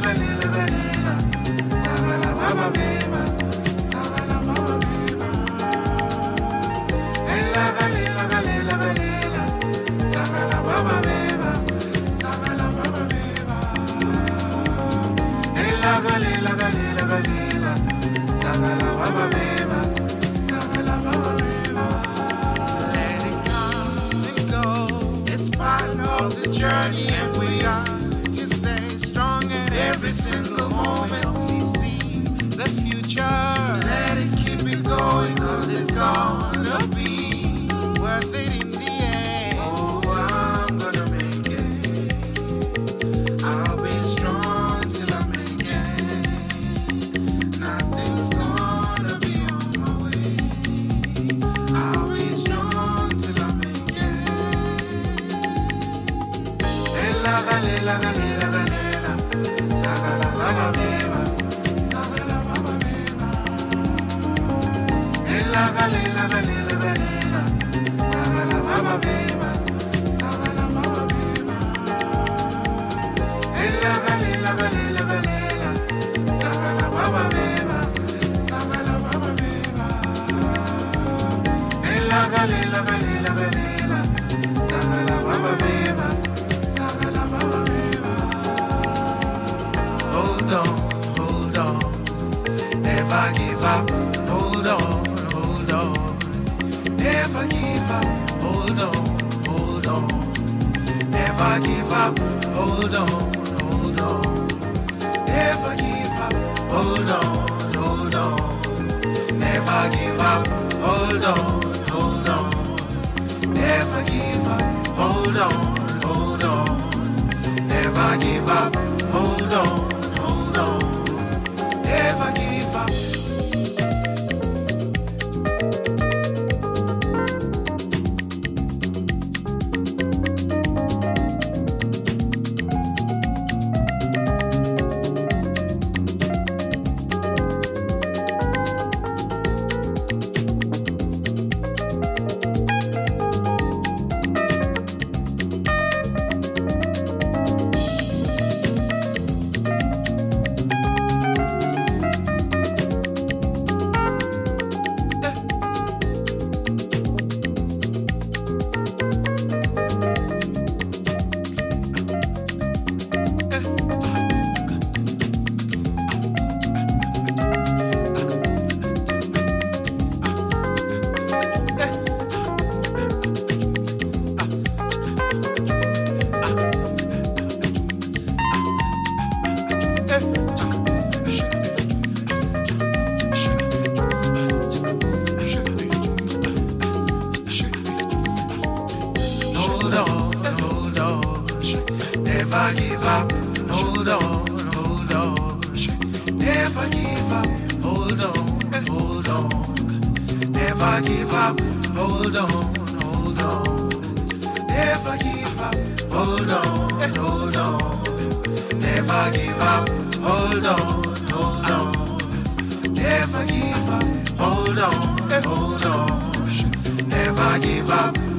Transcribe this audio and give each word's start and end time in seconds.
traveling 0.00 0.39
Give 101.58 101.92
up, 101.92 102.18
hold 102.54 102.94
on, 102.94 103.08
hold 103.58 104.00
on. 104.00 104.46
Never 105.26 105.76
give 105.76 106.18
up, 106.24 106.32
hold 106.70 107.10
on, 107.10 107.74
hold 107.74 108.14
on. 108.14 109.38
Never 109.38 109.90
give 109.90 110.20
up, 110.20 110.46
hold 110.80 111.24
on, 111.24 111.62
hold 111.88 112.28
on. 112.28 113.52
Never 113.52 114.02
give 114.04 114.46
up, 114.46 114.86
hold 114.96 115.36
on, 115.38 115.76
hold 116.02 116.44
on. 116.44 117.68
Never 117.68 118.16
give 118.18 118.48
up. 118.48 118.79
hold 215.50 215.84
never 217.08 217.58
give 217.58 217.90
up. 217.90 218.29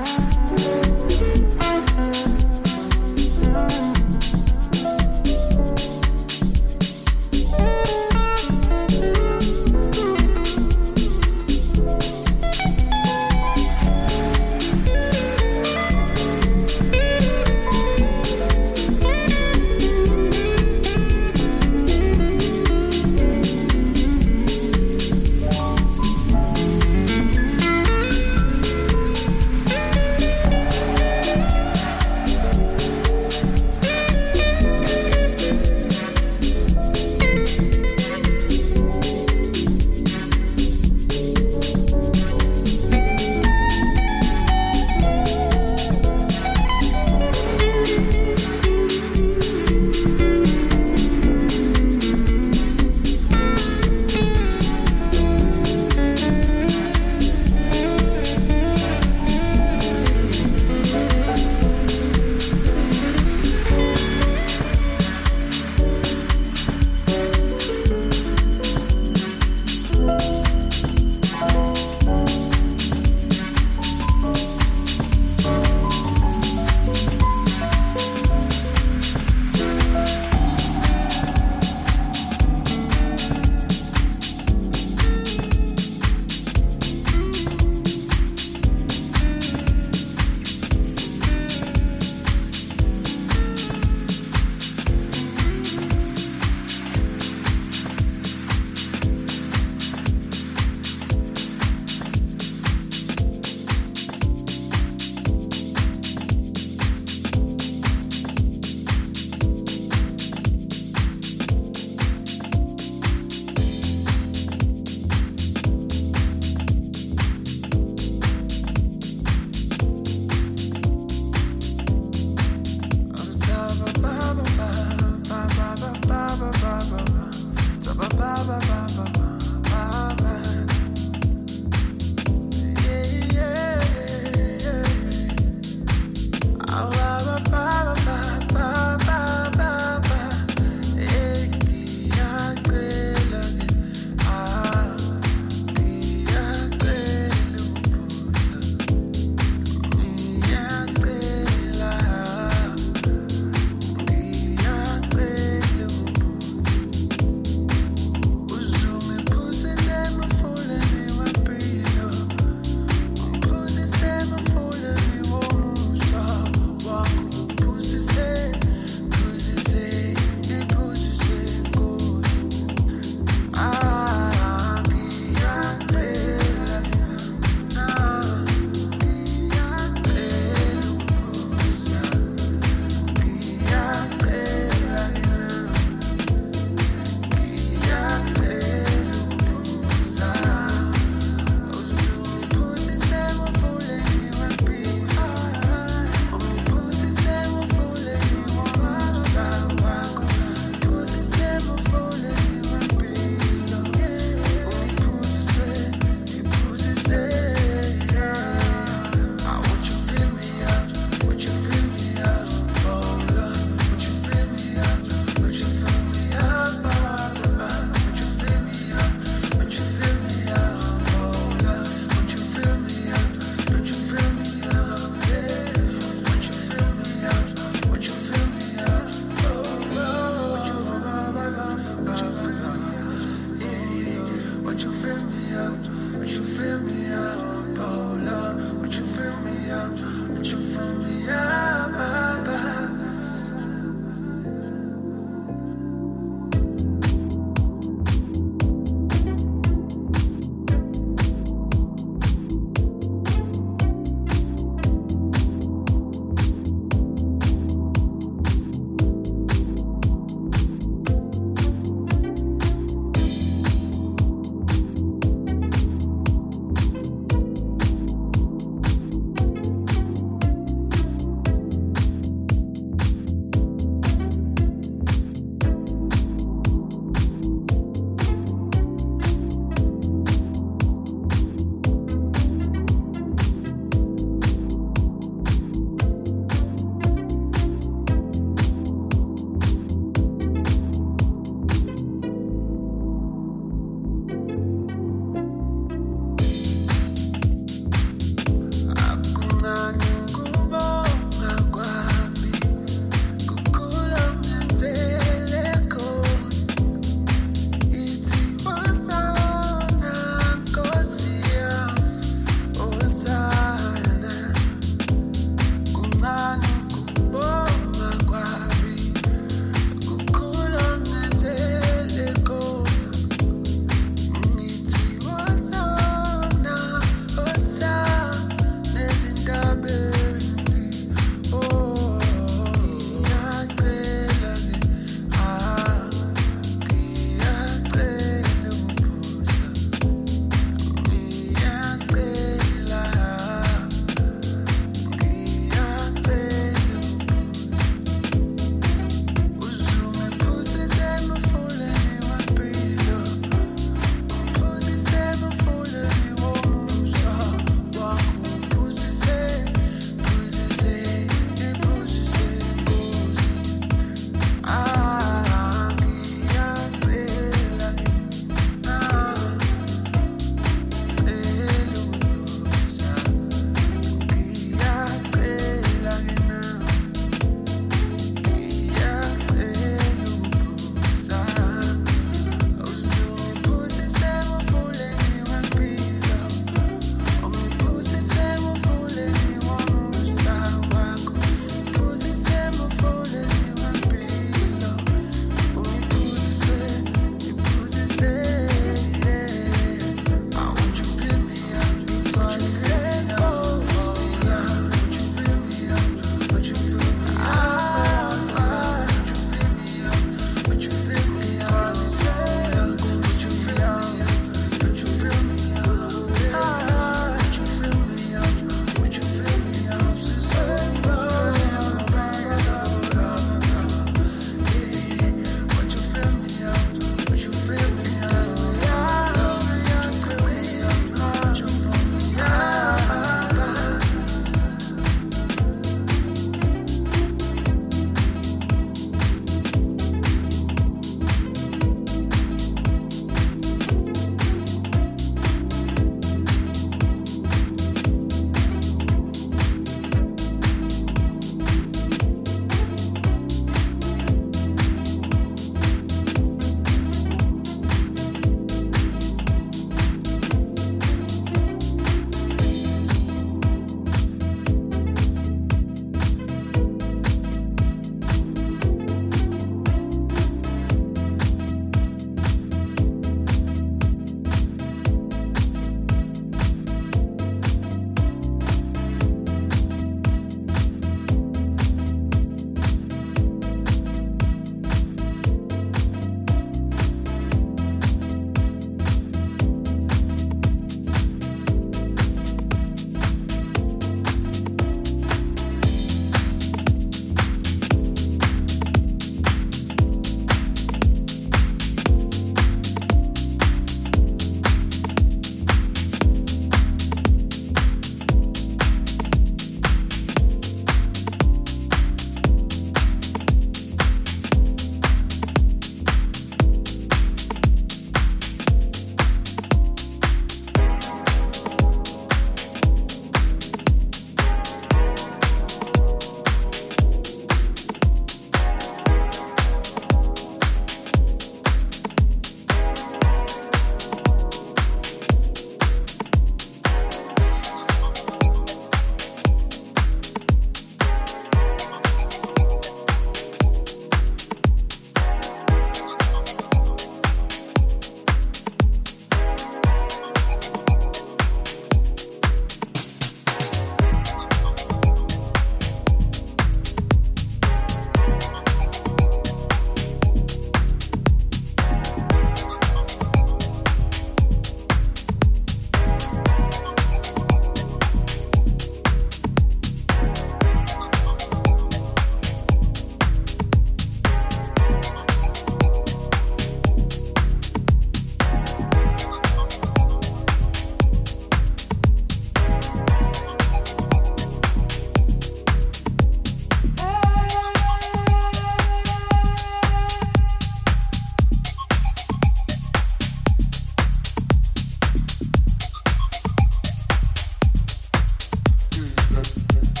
Thank 599.43 599.97
you. 599.97 600.00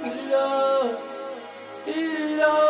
Up, 0.00 0.06
eat 0.06 0.18
it 0.18 0.32
up, 0.32 1.00
eat 1.86 2.32
it 2.32 2.40
up. 2.40 2.69